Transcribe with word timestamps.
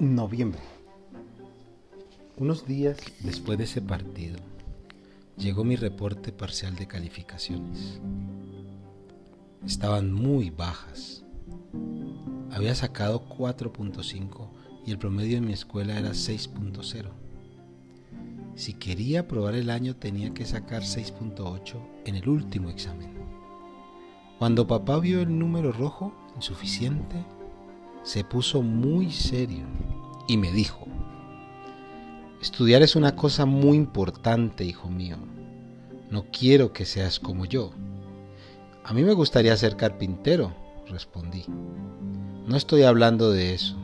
Noviembre. 0.00 0.60
Unos 2.36 2.64
días 2.66 2.98
después 3.18 3.58
de 3.58 3.64
ese 3.64 3.82
partido, 3.82 4.38
llegó 5.36 5.64
mi 5.64 5.74
reporte 5.74 6.30
parcial 6.30 6.76
de 6.76 6.86
calificaciones. 6.86 8.00
Estaban 9.66 10.12
muy 10.12 10.50
bajas. 10.50 11.24
Había 12.52 12.76
sacado 12.76 13.28
4.5 13.28 14.48
y 14.86 14.92
el 14.92 14.98
promedio 14.98 15.36
en 15.36 15.48
mi 15.48 15.52
escuela 15.52 15.98
era 15.98 16.10
6.0. 16.10 17.08
Si 18.54 18.74
quería 18.74 19.20
aprobar 19.20 19.56
el 19.56 19.68
año 19.68 19.96
tenía 19.96 20.32
que 20.32 20.44
sacar 20.44 20.82
6.8 20.82 21.74
en 22.04 22.14
el 22.14 22.28
último 22.28 22.70
examen. 22.70 23.14
Cuando 24.38 24.68
papá 24.68 25.00
vio 25.00 25.22
el 25.22 25.36
número 25.36 25.72
rojo, 25.72 26.14
insuficiente, 26.36 27.24
se 28.02 28.24
puso 28.24 28.62
muy 28.62 29.10
serio 29.12 29.66
y 30.26 30.36
me 30.36 30.52
dijo, 30.52 30.86
estudiar 32.40 32.82
es 32.82 32.96
una 32.96 33.16
cosa 33.16 33.46
muy 33.46 33.76
importante, 33.76 34.64
hijo 34.64 34.88
mío. 34.88 35.16
No 36.10 36.26
quiero 36.32 36.72
que 36.72 36.84
seas 36.84 37.20
como 37.20 37.44
yo. 37.44 37.72
A 38.84 38.94
mí 38.94 39.02
me 39.02 39.12
gustaría 39.12 39.56
ser 39.56 39.76
carpintero, 39.76 40.54
respondí. 40.88 41.44
No 42.46 42.56
estoy 42.56 42.82
hablando 42.82 43.30
de 43.30 43.52
eso. 43.52 43.76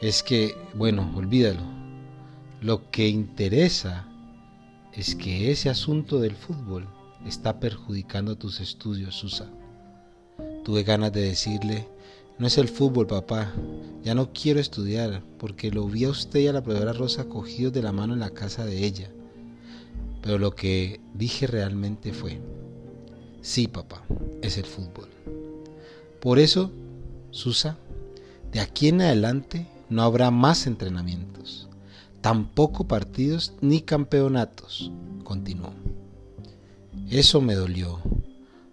Es 0.00 0.22
que, 0.22 0.54
bueno, 0.74 1.12
olvídalo. 1.16 1.62
Lo 2.60 2.90
que 2.90 3.08
interesa 3.08 4.06
es 4.92 5.16
que 5.16 5.50
ese 5.50 5.70
asunto 5.70 6.20
del 6.20 6.36
fútbol 6.36 6.88
está 7.26 7.58
perjudicando 7.58 8.36
tus 8.36 8.60
estudios, 8.60 9.16
Susa. 9.16 9.50
Tuve 10.64 10.84
ganas 10.84 11.12
de 11.12 11.22
decirle, 11.22 11.88
no 12.38 12.46
es 12.46 12.56
el 12.58 12.68
fútbol, 12.68 13.06
papá. 13.06 13.52
Ya 14.02 14.14
no 14.14 14.32
quiero 14.32 14.60
estudiar, 14.60 15.22
porque 15.38 15.70
lo 15.70 15.86
vi 15.86 16.04
a 16.04 16.10
usted 16.10 16.40
y 16.40 16.46
a 16.46 16.52
la 16.52 16.62
profesora 16.62 16.92
Rosa 16.92 17.24
cogidos 17.24 17.72
de 17.72 17.82
la 17.82 17.92
mano 17.92 18.14
en 18.14 18.20
la 18.20 18.30
casa 18.30 18.64
de 18.64 18.84
ella. 18.84 19.10
Pero 20.22 20.38
lo 20.38 20.54
que 20.54 21.00
dije 21.14 21.46
realmente 21.46 22.12
fue, 22.12 22.40
sí, 23.40 23.66
papá, 23.66 24.02
es 24.40 24.56
el 24.56 24.64
fútbol. 24.64 25.08
Por 26.20 26.38
eso, 26.38 26.70
Susa, 27.30 27.76
de 28.52 28.60
aquí 28.60 28.88
en 28.88 29.02
adelante 29.02 29.66
no 29.88 30.02
habrá 30.02 30.30
más 30.30 30.66
entrenamientos, 30.66 31.68
tampoco 32.20 32.86
partidos 32.88 33.54
ni 33.60 33.80
campeonatos, 33.80 34.90
continuó. 35.24 35.72
Eso 37.10 37.40
me 37.40 37.54
dolió, 37.54 38.00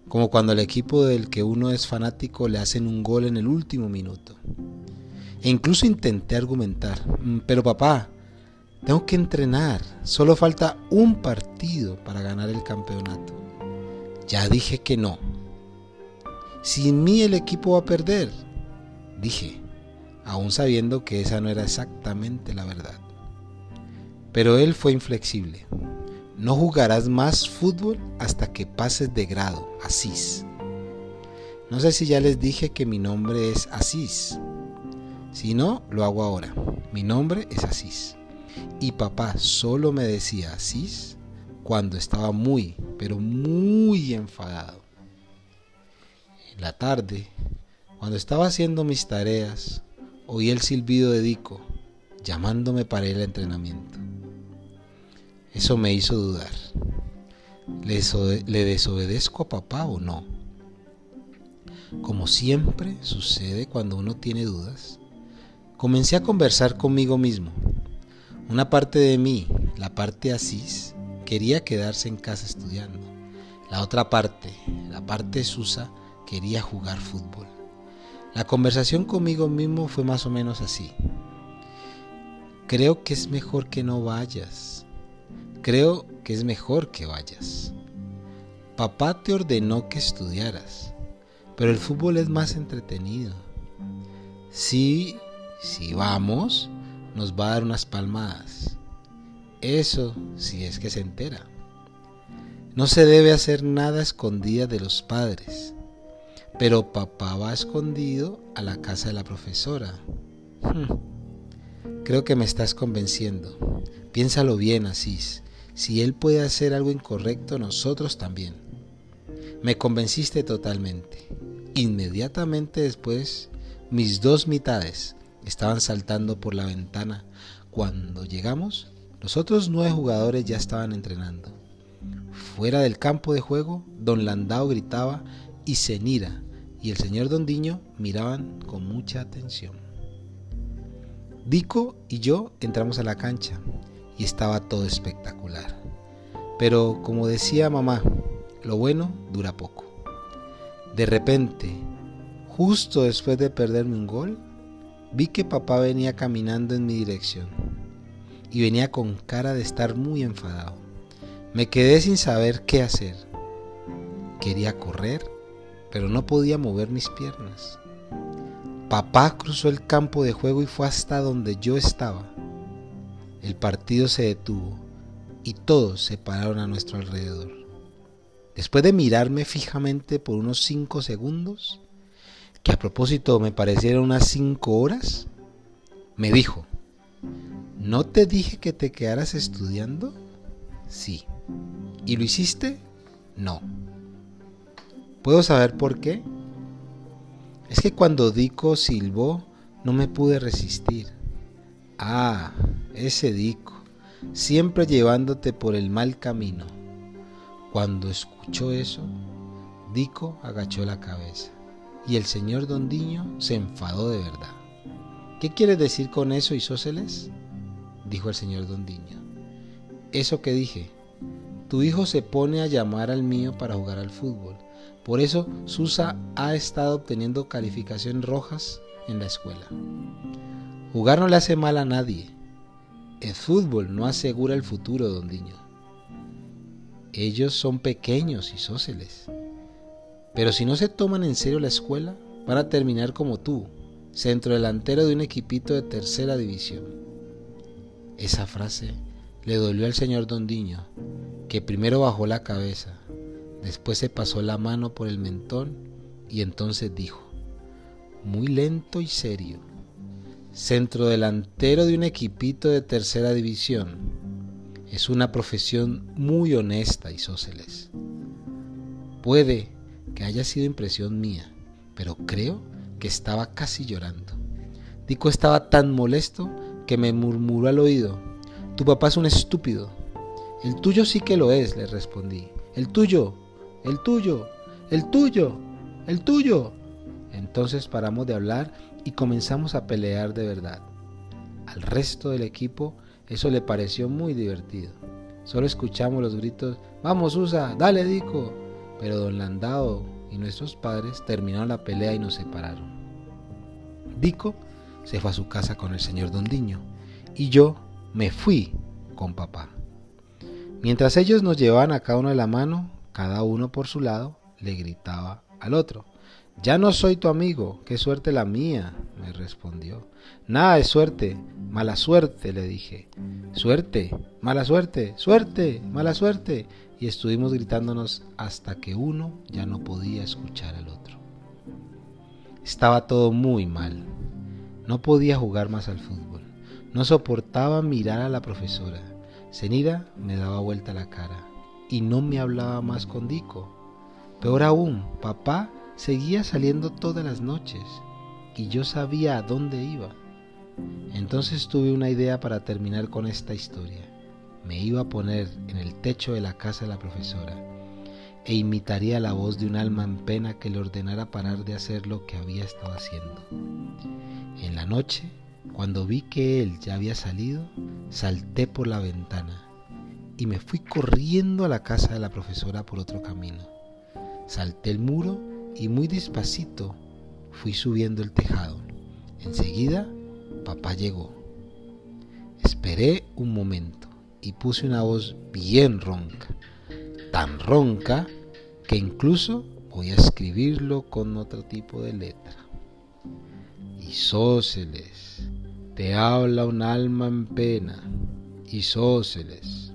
como 0.08 0.30
cuando 0.30 0.52
al 0.52 0.60
equipo 0.60 1.04
del 1.04 1.28
que 1.28 1.42
uno 1.42 1.70
es 1.70 1.86
fanático 1.86 2.48
le 2.48 2.58
hacen 2.58 2.86
un 2.86 3.02
gol 3.02 3.24
en 3.24 3.36
el 3.36 3.46
último 3.46 3.88
minuto. 3.88 4.36
E 5.42 5.50
incluso 5.50 5.86
intenté 5.86 6.36
argumentar, 6.36 7.00
mm, 7.20 7.40
pero 7.46 7.62
papá, 7.62 8.08
tengo 8.84 9.04
que 9.04 9.16
entrenar, 9.16 9.82
solo 10.04 10.36
falta 10.36 10.76
un 10.90 11.16
partido 11.22 11.96
para 12.04 12.22
ganar 12.22 12.48
el 12.48 12.62
campeonato. 12.62 13.34
Ya 14.28 14.48
dije 14.48 14.78
que 14.78 14.96
no. 14.96 15.18
Sin 16.62 17.02
mí 17.04 17.22
el 17.22 17.34
equipo 17.34 17.72
va 17.72 17.78
a 17.80 17.84
perder, 17.84 18.30
dije, 19.20 19.60
aún 20.24 20.50
sabiendo 20.50 21.04
que 21.04 21.20
esa 21.20 21.40
no 21.40 21.48
era 21.48 21.62
exactamente 21.62 22.54
la 22.54 22.64
verdad. 22.64 22.98
Pero 24.32 24.58
él 24.58 24.74
fue 24.74 24.92
inflexible. 24.92 25.66
No 26.38 26.54
jugarás 26.54 27.08
más 27.08 27.48
fútbol 27.48 27.98
hasta 28.18 28.52
que 28.52 28.66
pases 28.66 29.14
de 29.14 29.24
grado, 29.24 29.66
Asís. 29.82 30.44
No 31.70 31.80
sé 31.80 31.92
si 31.92 32.04
ya 32.04 32.20
les 32.20 32.38
dije 32.38 32.68
que 32.68 32.84
mi 32.84 32.98
nombre 32.98 33.50
es 33.50 33.68
Asís. 33.72 34.38
Si 35.32 35.54
no, 35.54 35.82
lo 35.90 36.04
hago 36.04 36.22
ahora. 36.22 36.54
Mi 36.92 37.02
nombre 37.02 37.48
es 37.50 37.64
Asís. 37.64 38.16
Y 38.80 38.92
papá 38.92 39.38
solo 39.38 39.92
me 39.92 40.04
decía 40.04 40.52
Asís 40.52 41.16
cuando 41.64 41.96
estaba 41.96 42.32
muy, 42.32 42.76
pero 42.98 43.18
muy 43.18 44.12
enfadado. 44.12 44.82
En 46.54 46.60
la 46.60 46.74
tarde, 46.74 47.28
cuando 47.98 48.16
estaba 48.16 48.46
haciendo 48.46 48.84
mis 48.84 49.08
tareas, 49.08 49.82
oí 50.26 50.50
el 50.50 50.60
silbido 50.60 51.10
de 51.10 51.22
Dico 51.22 51.62
llamándome 52.22 52.84
para 52.84 53.06
el 53.06 53.20
entrenamiento. 53.20 54.05
Eso 55.56 55.78
me 55.78 55.90
hizo 55.90 56.14
dudar. 56.14 56.50
¿Le, 57.82 58.64
desobedezco 58.66 59.44
a 59.44 59.48
papá 59.48 59.86
o 59.86 59.98
no? 59.98 60.22
Como 62.02 62.26
siempre 62.26 62.98
sucede 63.00 63.66
cuando 63.66 63.96
uno 63.96 64.16
tiene 64.16 64.44
dudas, 64.44 65.00
comencé 65.78 66.14
a 66.14 66.22
conversar 66.22 66.76
conmigo 66.76 67.16
mismo. 67.16 67.52
Una 68.50 68.68
parte 68.68 68.98
de 68.98 69.16
mí, 69.16 69.48
la 69.78 69.94
parte 69.94 70.30
Asís, 70.30 70.94
quería 71.24 71.64
quedarse 71.64 72.08
en 72.08 72.16
casa 72.16 72.44
estudiando. 72.44 73.00
La 73.70 73.80
otra 73.80 74.10
parte, 74.10 74.52
la 74.90 75.06
parte 75.06 75.42
Susa, 75.42 75.90
quería 76.26 76.60
jugar 76.60 76.98
fútbol. 76.98 77.46
La 78.34 78.46
conversación 78.46 79.06
conmigo 79.06 79.48
mismo 79.48 79.88
fue 79.88 80.04
más 80.04 80.26
o 80.26 80.30
menos 80.30 80.60
así. 80.60 80.92
Creo 82.66 83.04
que 83.04 83.14
es 83.14 83.30
mejor 83.30 83.70
que 83.70 83.82
no 83.82 84.04
vayas. 84.04 84.85
Creo 85.66 86.06
que 86.22 86.32
es 86.32 86.44
mejor 86.44 86.92
que 86.92 87.06
vayas. 87.06 87.72
Papá 88.76 89.24
te 89.24 89.32
ordenó 89.32 89.88
que 89.88 89.98
estudiaras, 89.98 90.94
pero 91.56 91.72
el 91.72 91.76
fútbol 91.76 92.18
es 92.18 92.28
más 92.28 92.54
entretenido. 92.54 93.34
Sí, 94.52 95.16
si 95.60 95.92
vamos, 95.92 96.70
nos 97.16 97.32
va 97.32 97.48
a 97.48 97.50
dar 97.54 97.64
unas 97.64 97.84
palmadas. 97.84 98.78
Eso 99.60 100.14
si 100.36 100.62
es 100.62 100.78
que 100.78 100.88
se 100.88 101.00
entera. 101.00 101.44
No 102.76 102.86
se 102.86 103.04
debe 103.04 103.32
hacer 103.32 103.64
nada 103.64 104.02
escondida 104.02 104.68
de 104.68 104.78
los 104.78 105.02
padres, 105.02 105.74
pero 106.60 106.92
papá 106.92 107.34
va 107.34 107.52
escondido 107.52 108.38
a 108.54 108.62
la 108.62 108.76
casa 108.76 109.08
de 109.08 109.14
la 109.14 109.24
profesora. 109.24 109.98
Hmm. 110.62 112.04
Creo 112.04 112.22
que 112.22 112.36
me 112.36 112.44
estás 112.44 112.72
convenciendo. 112.72 113.82
Piénsalo 114.12 114.56
bien, 114.56 114.86
Asís. 114.86 115.42
Si 115.76 116.00
Él 116.00 116.14
puede 116.14 116.40
hacer 116.40 116.72
algo 116.72 116.90
incorrecto, 116.90 117.58
nosotros 117.58 118.16
también. 118.16 118.54
Me 119.62 119.76
convenciste 119.76 120.42
totalmente. 120.42 121.28
Inmediatamente 121.74 122.80
después, 122.80 123.50
mis 123.90 124.22
dos 124.22 124.48
mitades 124.48 125.16
estaban 125.44 125.82
saltando 125.82 126.40
por 126.40 126.54
la 126.54 126.64
ventana. 126.64 127.26
Cuando 127.70 128.24
llegamos, 128.24 128.90
los 129.20 129.36
otros 129.36 129.68
nueve 129.68 129.90
jugadores 129.90 130.46
ya 130.46 130.56
estaban 130.56 130.92
entrenando. 130.92 131.50
Fuera 132.32 132.80
del 132.80 132.98
campo 132.98 133.34
de 133.34 133.42
juego, 133.42 133.84
don 134.00 134.24
Landao 134.24 134.68
gritaba 134.68 135.24
y 135.66 135.74
Cenira 135.74 136.42
y 136.80 136.90
el 136.90 136.96
señor 136.96 137.28
Dondiño 137.28 137.82
miraban 137.98 138.62
con 138.62 138.86
mucha 138.86 139.20
atención. 139.20 139.74
Dico 141.44 141.96
y 142.08 142.20
yo 142.20 142.52
entramos 142.60 142.98
a 142.98 143.02
la 143.02 143.16
cancha 143.16 143.60
y 144.18 144.24
estaba 144.24 144.60
todo 144.60 144.84
espectacular. 144.84 145.76
Pero 146.58 147.00
como 147.02 147.26
decía 147.26 147.70
mamá, 147.70 148.02
lo 148.62 148.76
bueno 148.76 149.10
dura 149.32 149.56
poco. 149.56 149.84
De 150.94 151.06
repente, 151.06 151.70
justo 152.48 153.02
después 153.02 153.36
de 153.38 153.50
perderme 153.50 153.96
un 153.96 154.06
gol, 154.06 154.38
vi 155.12 155.26
que 155.28 155.44
papá 155.44 155.78
venía 155.78 156.16
caminando 156.16 156.74
en 156.74 156.86
mi 156.86 156.94
dirección 156.94 157.48
y 158.50 158.62
venía 158.62 158.90
con 158.90 159.16
cara 159.26 159.52
de 159.52 159.62
estar 159.62 159.96
muy 159.96 160.22
enfadado. 160.22 160.74
Me 161.52 161.68
quedé 161.68 162.00
sin 162.00 162.16
saber 162.16 162.62
qué 162.62 162.82
hacer. 162.82 163.14
Quería 164.40 164.78
correr, 164.78 165.24
pero 165.90 166.08
no 166.08 166.26
podía 166.26 166.58
mover 166.58 166.88
mis 166.88 167.08
piernas. 167.10 167.78
Papá 168.88 169.36
cruzó 169.36 169.68
el 169.68 169.84
campo 169.86 170.22
de 170.22 170.32
juego 170.32 170.62
y 170.62 170.66
fue 170.66 170.86
hasta 170.86 171.20
donde 171.20 171.56
yo 171.56 171.76
estaba. 171.76 172.35
El 173.46 173.54
partido 173.54 174.08
se 174.08 174.22
detuvo 174.22 174.76
y 175.44 175.54
todos 175.54 176.02
se 176.02 176.18
pararon 176.18 176.58
a 176.58 176.66
nuestro 176.66 176.98
alrededor. 176.98 177.52
Después 178.56 178.82
de 178.82 178.92
mirarme 178.92 179.44
fijamente 179.44 180.18
por 180.18 180.34
unos 180.34 180.64
cinco 180.64 181.00
segundos, 181.00 181.80
que 182.64 182.72
a 182.72 182.76
propósito 182.76 183.38
me 183.38 183.52
parecieron 183.52 184.02
unas 184.02 184.26
cinco 184.26 184.80
horas, 184.80 185.28
me 186.16 186.32
dijo, 186.32 186.66
¿no 187.78 188.04
te 188.04 188.26
dije 188.26 188.56
que 188.56 188.72
te 188.72 188.90
quedaras 188.90 189.36
estudiando? 189.36 190.12
Sí. 190.88 191.22
¿Y 192.04 192.16
lo 192.16 192.24
hiciste? 192.24 192.80
No. 193.36 193.60
¿Puedo 195.22 195.44
saber 195.44 195.76
por 195.76 196.00
qué? 196.00 196.20
Es 197.70 197.80
que 197.80 197.92
cuando 197.92 198.32
Dico 198.32 198.74
silbó 198.74 199.46
no 199.84 199.92
me 199.92 200.08
pude 200.08 200.40
resistir. 200.40 201.06
Ah, 201.96 202.52
ese 202.96 203.32
Dico, 203.32 203.74
siempre 204.32 204.86
llevándote 204.86 205.52
por 205.52 205.74
el 205.74 205.90
mal 205.90 206.18
camino. 206.18 206.66
Cuando 207.72 208.08
escuchó 208.08 208.72
eso, 208.72 209.02
Dico 209.92 210.38
agachó 210.42 210.84
la 210.84 211.00
cabeza 211.00 211.50
y 212.06 212.16
el 212.16 212.24
señor 212.24 212.66
Dondiño 212.66 213.40
se 213.40 213.54
enfadó 213.54 214.10
de 214.10 214.18
verdad. 214.18 214.52
¿Qué 215.40 215.50
quieres 215.50 215.78
decir 215.78 216.10
con 216.10 216.32
eso, 216.32 216.54
isóceles? 216.54 217.30
dijo 218.08 218.28
el 218.28 218.34
señor 218.34 218.66
Dondiño. 218.66 219.22
Eso 220.12 220.40
que 220.40 220.52
dije. 220.52 220.90
Tu 221.68 221.82
hijo 221.82 222.06
se 222.06 222.22
pone 222.22 222.62
a 222.62 222.68
llamar 222.68 223.10
al 223.10 223.22
mío 223.22 223.56
para 223.58 223.74
jugar 223.74 223.98
al 223.98 224.10
fútbol. 224.10 224.56
Por 225.04 225.20
eso 225.20 225.48
Susa 225.64 226.16
ha 226.36 226.54
estado 226.54 226.96
obteniendo 226.96 227.48
calificaciones 227.48 228.24
rojas 228.24 228.80
en 229.08 229.18
la 229.18 229.26
escuela. 229.26 229.66
Jugar 230.92 231.18
no 231.18 231.28
le 231.28 231.36
hace 231.36 231.56
mal 231.56 231.76
a 231.76 231.84
nadie. 231.84 232.35
El 233.26 233.34
fútbol 233.34 233.92
no 233.92 234.06
asegura 234.06 234.54
el 234.54 234.62
futuro, 234.62 235.08
Dondiño. 235.08 235.56
Ellos 237.12 237.54
son 237.54 237.80
pequeños 237.80 238.52
y 238.54 238.58
sóceles. 238.58 239.26
Pero 240.32 240.52
si 240.52 240.64
no 240.64 240.76
se 240.76 240.88
toman 240.88 241.24
en 241.24 241.34
serio 241.34 241.58
la 241.58 241.66
escuela, 241.66 242.14
van 242.46 242.56
a 242.56 242.68
terminar 242.68 243.14
como 243.14 243.40
tú, 243.40 243.66
centro 244.12 244.54
delantero 244.54 245.04
de 245.04 245.12
un 245.12 245.22
equipito 245.22 245.74
de 245.74 245.82
tercera 245.82 246.36
división. 246.36 246.84
Esa 248.16 248.46
frase 248.46 248.94
le 249.44 249.56
dolió 249.56 249.86
al 249.86 249.94
señor 249.94 250.28
Dondiño, 250.28 250.86
que 251.48 251.60
primero 251.60 252.02
bajó 252.02 252.28
la 252.28 252.44
cabeza, 252.44 252.96
después 253.60 253.98
se 253.98 254.08
pasó 254.08 254.40
la 254.40 254.56
mano 254.56 254.94
por 254.94 255.08
el 255.08 255.18
mentón 255.18 255.76
y 256.28 256.42
entonces 256.42 256.94
dijo, 256.94 257.26
muy 258.22 258.46
lento 258.46 259.00
y 259.00 259.08
serio, 259.08 259.58
centro 260.56 261.06
delantero 261.08 261.84
de 261.84 261.94
un 261.94 262.02
equipito 262.02 262.70
de 262.70 262.80
tercera 262.80 263.34
división. 263.34 263.98
Es 264.90 265.10
una 265.10 265.30
profesión 265.30 266.10
muy 266.16 266.54
honesta, 266.54 267.12
isóceles. 267.12 267.90
Puede 269.22 269.68
que 270.14 270.24
haya 270.24 270.44
sido 270.44 270.64
impresión 270.64 271.20
mía, 271.20 271.52
pero 271.94 272.16
creo 272.16 272.62
que 272.98 273.06
estaba 273.06 273.52
casi 273.52 273.84
llorando. 273.84 274.32
Dico 275.06 275.28
estaba 275.28 275.68
tan 275.68 275.92
molesto 275.92 276.50
que 276.86 276.96
me 276.96 277.12
murmuró 277.12 277.68
al 277.68 277.78
oído, 277.78 278.18
Tu 278.76 278.84
papá 278.86 279.08
es 279.08 279.18
un 279.18 279.26
estúpido. 279.26 279.90
El 280.64 280.76
tuyo 280.76 281.04
sí 281.04 281.20
que 281.20 281.36
lo 281.36 281.52
es, 281.52 281.76
le 281.76 281.86
respondí. 281.86 282.48
El 282.74 282.88
tuyo, 282.88 283.34
el 283.84 284.02
tuyo, 284.02 284.48
el 284.90 285.10
tuyo, 285.10 285.58
el 286.06 286.20
tuyo. 286.22 286.72
Entonces 287.36 287.86
paramos 287.86 288.26
de 288.26 288.34
hablar 288.34 288.72
y 289.04 289.12
comenzamos 289.12 289.74
a 289.74 289.86
pelear 289.86 290.32
de 290.32 290.46
verdad. 290.46 290.80
Al 291.66 291.82
resto 291.82 292.30
del 292.30 292.42
equipo 292.42 292.94
eso 293.28 293.50
le 293.50 293.60
pareció 293.60 294.08
muy 294.08 294.34
divertido. 294.34 294.90
Solo 295.44 295.66
escuchamos 295.66 296.22
los 296.22 296.34
gritos, 296.34 296.78
vamos 297.02 297.36
Usa, 297.36 297.74
dale 297.76 298.04
Dico. 298.04 298.52
Pero 298.98 299.18
don 299.18 299.36
Landao 299.36 300.02
y 300.30 300.38
nuestros 300.38 300.74
padres 300.74 301.22
terminaron 301.26 301.68
la 301.68 301.84
pelea 301.84 302.14
y 302.14 302.18
nos 302.18 302.34
separaron. 302.34 302.96
Dico 304.20 304.54
se 305.04 305.20
fue 305.20 305.30
a 305.30 305.34
su 305.34 305.48
casa 305.48 305.76
con 305.76 305.92
el 305.92 306.00
señor 306.00 306.30
Dondiño 306.30 306.80
y 307.34 307.50
yo 307.50 307.76
me 308.14 308.30
fui 308.30 308.72
con 309.14 309.34
papá. 309.34 309.68
Mientras 310.82 311.16
ellos 311.16 311.42
nos 311.42 311.56
llevaban 311.56 311.92
a 311.92 312.00
cada 312.00 312.18
uno 312.18 312.30
de 312.30 312.34
la 312.34 312.46
mano, 312.46 312.90
cada 313.12 313.42
uno 313.42 313.70
por 313.70 313.86
su 313.86 314.00
lado, 314.00 314.38
le 314.58 314.74
gritaba 314.74 315.42
al 315.60 315.74
otro. 315.74 316.04
Ya 316.62 316.78
no 316.78 316.92
soy 316.92 317.16
tu 317.16 317.28
amigo, 317.28 317.80
qué 317.84 317.98
suerte 317.98 318.32
la 318.32 318.44
mía, 318.44 318.94
me 319.20 319.32
respondió. 319.32 320.08
Nada 320.48 320.76
de 320.76 320.84
suerte, 320.84 321.36
mala 321.70 321.96
suerte, 321.96 322.52
le 322.52 322.62
dije. 322.62 323.08
Suerte, 323.52 324.14
mala 324.40 324.64
suerte, 324.64 325.14
suerte, 325.16 325.80
mala 325.92 326.14
suerte. 326.14 326.66
Y 326.98 327.08
estuvimos 327.08 327.52
gritándonos 327.52 328.24
hasta 328.36 328.76
que 328.76 328.94
uno 328.94 329.32
ya 329.48 329.66
no 329.66 329.80
podía 329.80 330.24
escuchar 330.24 330.74
al 330.74 330.88
otro. 330.88 331.18
Estaba 332.64 333.06
todo 333.06 333.32
muy 333.32 333.66
mal. 333.66 334.04
No 334.86 335.02
podía 335.02 335.36
jugar 335.36 335.68
más 335.68 335.88
al 335.88 335.98
fútbol. 335.98 336.42
No 336.94 337.04
soportaba 337.04 337.82
mirar 337.82 338.22
a 338.22 338.28
la 338.28 338.40
profesora. 338.40 339.02
Zenida 339.52 340.06
me 340.16 340.36
daba 340.36 340.60
vuelta 340.60 340.94
la 340.94 341.10
cara 341.10 341.46
y 341.88 342.00
no 342.00 342.22
me 342.22 342.38
hablaba 342.38 342.80
más 342.80 343.06
con 343.06 343.28
Dico. 343.28 343.68
Peor 344.40 344.62
aún, 344.62 345.04
papá 345.20 345.70
seguía 345.96 346.44
saliendo 346.44 346.90
todas 346.90 347.24
las 347.24 347.40
noches 347.40 347.82
y 348.54 348.68
yo 348.68 348.84
sabía 348.84 349.38
a 349.38 349.42
dónde 349.42 349.82
iba. 349.82 350.14
Entonces 351.14 351.68
tuve 351.68 351.92
una 351.92 352.10
idea 352.10 352.38
para 352.38 352.64
terminar 352.64 353.08
con 353.08 353.26
esta 353.26 353.54
historia. 353.54 354.02
Me 354.64 354.78
iba 354.78 355.02
a 355.02 355.08
poner 355.08 355.48
en 355.68 355.78
el 355.78 355.94
techo 355.94 356.34
de 356.34 356.40
la 356.40 356.56
casa 356.56 356.84
de 356.84 356.90
la 356.90 356.98
profesora 356.98 357.56
e 358.44 358.54
imitaría 358.54 359.18
la 359.20 359.32
voz 359.32 359.58
de 359.58 359.66
un 359.66 359.76
alma 359.76 360.04
en 360.04 360.18
pena 360.18 360.58
que 360.58 360.70
le 360.70 360.78
ordenara 360.78 361.30
parar 361.30 361.64
de 361.64 361.74
hacer 361.74 362.06
lo 362.06 362.26
que 362.26 362.36
había 362.36 362.64
estado 362.64 362.92
haciendo. 362.92 363.42
En 364.62 364.76
la 364.76 364.86
noche, 364.86 365.30
cuando 365.72 366.06
vi 366.06 366.22
que 366.22 366.62
él 366.62 366.78
ya 366.78 366.94
había 366.94 367.14
salido, 367.14 367.68
salté 368.10 368.66
por 368.66 368.86
la 368.86 369.00
ventana 369.00 369.62
y 370.36 370.46
me 370.46 370.58
fui 370.58 370.78
corriendo 370.78 371.64
a 371.64 371.68
la 371.68 371.82
casa 371.82 372.12
de 372.12 372.20
la 372.20 372.30
profesora 372.30 372.84
por 372.84 372.98
otro 372.98 373.22
camino. 373.22 373.66
Salté 374.46 374.90
el 374.90 374.98
muro 374.98 375.55
y 375.78 375.88
muy 375.88 376.08
despacito 376.08 376.94
fui 377.50 377.72
subiendo 377.72 378.22
el 378.22 378.32
tejado. 378.32 378.78
Enseguida 379.40 380.08
papá 380.64 380.94
llegó. 380.94 381.32
Esperé 382.62 383.24
un 383.36 383.52
momento 383.52 384.08
y 384.40 384.52
puse 384.52 384.86
una 384.86 385.02
voz 385.02 385.36
bien 385.52 386.00
ronca, 386.00 386.48
tan 387.32 387.58
ronca 387.60 388.26
que 388.86 388.96
incluso 388.96 389.64
voy 389.90 390.10
a 390.10 390.14
escribirlo 390.14 391.02
con 391.02 391.36
otro 391.36 391.62
tipo 391.62 392.02
de 392.02 392.12
letra. 392.12 392.56
Isóceles, 394.00 395.48
te 395.94 396.14
habla 396.14 396.66
un 396.66 396.82
alma 396.82 397.26
en 397.26 397.46
pena. 397.46 398.02
Isóceles. 398.70 399.92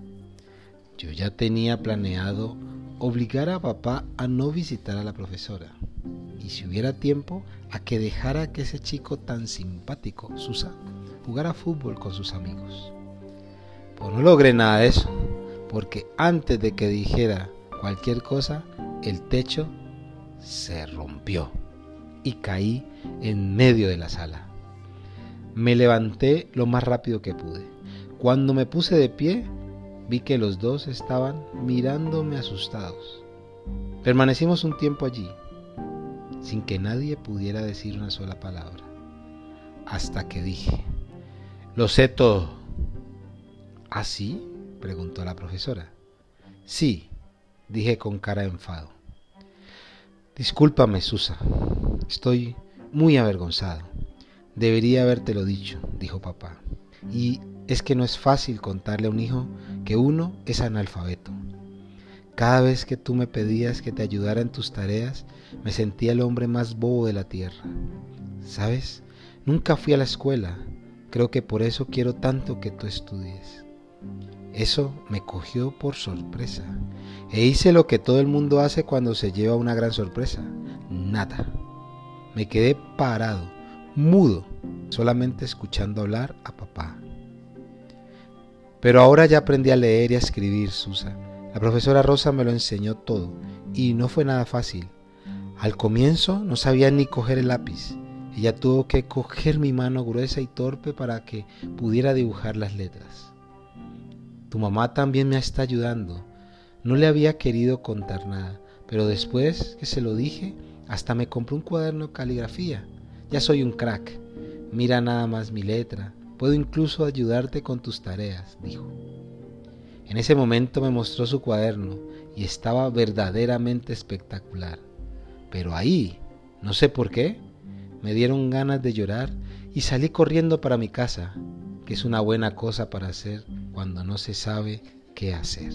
Yo 0.97 1.11
ya 1.11 1.31
tenía 1.31 1.81
planeado 1.81 2.55
obligar 3.03 3.49
a 3.49 3.59
papá 3.59 4.05
a 4.15 4.27
no 4.27 4.51
visitar 4.51 4.95
a 4.95 5.03
la 5.03 5.11
profesora 5.11 5.71
y 6.39 6.51
si 6.51 6.67
hubiera 6.67 6.93
tiempo 6.93 7.41
a 7.71 7.79
que 7.79 7.97
dejara 7.97 8.51
que 8.51 8.61
ese 8.61 8.77
chico 8.77 9.17
tan 9.17 9.47
simpático, 9.47 10.37
Susa, 10.37 10.71
jugara 11.25 11.55
fútbol 11.55 11.97
con 11.97 12.13
sus 12.13 12.33
amigos. 12.33 12.93
Pues 13.95 14.13
no 14.13 14.21
logré 14.21 14.53
nada 14.53 14.77
de 14.77 14.87
eso, 14.87 15.09
porque 15.67 16.05
antes 16.15 16.59
de 16.59 16.73
que 16.73 16.89
dijera 16.89 17.49
cualquier 17.79 18.21
cosa, 18.21 18.63
el 19.01 19.19
techo 19.29 19.67
se 20.39 20.85
rompió 20.85 21.49
y 22.23 22.33
caí 22.33 22.85
en 23.23 23.55
medio 23.55 23.87
de 23.87 23.97
la 23.97 24.09
sala. 24.09 24.45
Me 25.55 25.75
levanté 25.75 26.49
lo 26.53 26.67
más 26.67 26.83
rápido 26.83 27.23
que 27.23 27.33
pude. 27.33 27.65
Cuando 28.19 28.53
me 28.53 28.67
puse 28.67 28.95
de 28.95 29.09
pie, 29.09 29.47
Vi 30.11 30.19
que 30.19 30.37
los 30.37 30.59
dos 30.59 30.87
estaban 30.87 31.41
mirándome 31.65 32.35
asustados. 32.35 33.23
Permanecimos 34.03 34.65
un 34.65 34.75
tiempo 34.75 35.05
allí, 35.05 35.29
sin 36.41 36.63
que 36.63 36.79
nadie 36.79 37.15
pudiera 37.15 37.61
decir 37.61 37.97
una 37.97 38.11
sola 38.11 38.37
palabra, 38.37 38.83
hasta 39.85 40.27
que 40.27 40.41
dije, 40.41 40.83
lo 41.77 41.87
sé 41.87 42.09
todo. 42.09 42.49
¿Así? 43.89 44.43
¿Ah, 44.43 44.79
preguntó 44.81 45.23
la 45.23 45.37
profesora. 45.37 45.93
Sí, 46.65 47.07
dije 47.69 47.97
con 47.97 48.19
cara 48.19 48.41
de 48.41 48.49
enfado. 48.49 48.89
Discúlpame, 50.35 50.99
Susa, 50.99 51.37
estoy 52.09 52.57
muy 52.91 53.15
avergonzado. 53.15 53.83
Debería 54.57 55.03
habértelo 55.03 55.45
dicho, 55.45 55.79
dijo 55.97 56.19
papá. 56.19 56.59
Y 57.13 57.39
es 57.71 57.81
que 57.81 57.95
no 57.95 58.03
es 58.03 58.17
fácil 58.17 58.59
contarle 58.59 59.07
a 59.07 59.11
un 59.11 59.21
hijo 59.21 59.47
que 59.85 59.95
uno 59.95 60.33
es 60.45 60.59
analfabeto. 60.59 61.31
Cada 62.35 62.59
vez 62.59 62.85
que 62.85 62.97
tú 62.97 63.15
me 63.15 63.27
pedías 63.27 63.81
que 63.81 63.93
te 63.93 64.03
ayudara 64.03 64.41
en 64.41 64.49
tus 64.49 64.73
tareas, 64.73 65.25
me 65.63 65.71
sentía 65.71 66.11
el 66.11 66.19
hombre 66.19 66.49
más 66.49 66.75
bobo 66.75 67.05
de 67.05 67.13
la 67.13 67.23
tierra. 67.23 67.63
¿Sabes? 68.45 69.03
Nunca 69.45 69.77
fui 69.77 69.93
a 69.93 69.97
la 69.97 70.03
escuela. 70.03 70.57
Creo 71.11 71.31
que 71.31 71.41
por 71.41 71.61
eso 71.61 71.85
quiero 71.85 72.13
tanto 72.13 72.59
que 72.59 72.71
tú 72.71 72.87
estudies. 72.87 73.63
Eso 74.53 74.93
me 75.09 75.21
cogió 75.21 75.71
por 75.71 75.95
sorpresa. 75.95 76.65
E 77.31 77.45
hice 77.45 77.71
lo 77.71 77.87
que 77.87 77.99
todo 77.99 78.19
el 78.19 78.27
mundo 78.27 78.59
hace 78.59 78.83
cuando 78.83 79.15
se 79.15 79.31
lleva 79.31 79.55
una 79.55 79.75
gran 79.75 79.93
sorpresa. 79.93 80.43
Nada. 80.89 81.49
Me 82.35 82.49
quedé 82.49 82.75
parado, 82.97 83.49
mudo, 83.95 84.43
solamente 84.89 85.45
escuchando 85.45 86.01
hablar 86.01 86.35
a 86.43 86.51
papá. 86.51 87.00
Pero 88.81 89.01
ahora 89.01 89.27
ya 89.27 89.37
aprendí 89.37 89.69
a 89.69 89.75
leer 89.75 90.11
y 90.11 90.15
a 90.15 90.17
escribir, 90.17 90.71
Susa. 90.71 91.15
La 91.53 91.59
profesora 91.59 92.01
Rosa 92.01 92.31
me 92.31 92.43
lo 92.43 92.51
enseñó 92.51 92.95
todo 92.95 93.31
y 93.73 93.93
no 93.93 94.07
fue 94.07 94.25
nada 94.25 94.45
fácil. 94.45 94.89
Al 95.59 95.77
comienzo 95.77 96.39
no 96.39 96.55
sabía 96.55 96.89
ni 96.89 97.05
coger 97.05 97.37
el 97.37 97.49
lápiz. 97.49 97.95
Ella 98.35 98.55
tuvo 98.55 98.87
que 98.87 99.05
coger 99.05 99.59
mi 99.59 99.73
mano 99.73 100.03
gruesa 100.03 100.41
y 100.41 100.47
torpe 100.47 100.93
para 100.93 101.23
que 101.25 101.45
pudiera 101.77 102.13
dibujar 102.13 102.55
las 102.55 102.75
letras. 102.75 103.31
Tu 104.49 104.57
mamá 104.57 104.93
también 104.93 105.29
me 105.29 105.37
está 105.37 105.61
ayudando. 105.61 106.25
No 106.83 106.95
le 106.95 107.05
había 107.05 107.37
querido 107.37 107.83
contar 107.83 108.25
nada, 108.27 108.59
pero 108.87 109.05
después 109.05 109.77
que 109.79 109.85
se 109.85 110.01
lo 110.01 110.15
dije, 110.15 110.55
hasta 110.87 111.13
me 111.13 111.27
compró 111.27 111.57
un 111.57 111.61
cuaderno 111.61 112.07
de 112.07 112.13
caligrafía. 112.13 112.85
Ya 113.29 113.39
soy 113.39 113.61
un 113.61 113.71
crack. 113.71 114.19
Mira 114.71 115.01
nada 115.01 115.27
más 115.27 115.51
mi 115.51 115.61
letra, 115.61 116.13
puedo 116.41 116.55
incluso 116.55 117.05
ayudarte 117.05 117.61
con 117.61 117.81
tus 117.81 118.01
tareas, 118.01 118.57
dijo. 118.63 118.91
En 120.07 120.17
ese 120.17 120.33
momento 120.33 120.81
me 120.81 120.89
mostró 120.89 121.27
su 121.27 121.39
cuaderno 121.39 121.99
y 122.35 122.45
estaba 122.45 122.89
verdaderamente 122.89 123.93
espectacular. 123.93 124.79
Pero 125.51 125.75
ahí, 125.75 126.17
no 126.63 126.73
sé 126.73 126.89
por 126.89 127.11
qué, 127.11 127.37
me 128.01 128.15
dieron 128.15 128.49
ganas 128.49 128.81
de 128.81 128.91
llorar 128.91 129.29
y 129.71 129.81
salí 129.81 130.09
corriendo 130.09 130.61
para 130.61 130.79
mi 130.79 130.89
casa, 130.89 131.35
que 131.85 131.93
es 131.93 132.05
una 132.05 132.21
buena 132.21 132.55
cosa 132.55 132.89
para 132.89 133.09
hacer 133.09 133.45
cuando 133.71 134.03
no 134.03 134.17
se 134.17 134.33
sabe 134.33 134.81
qué 135.13 135.35
hacer. 135.35 135.71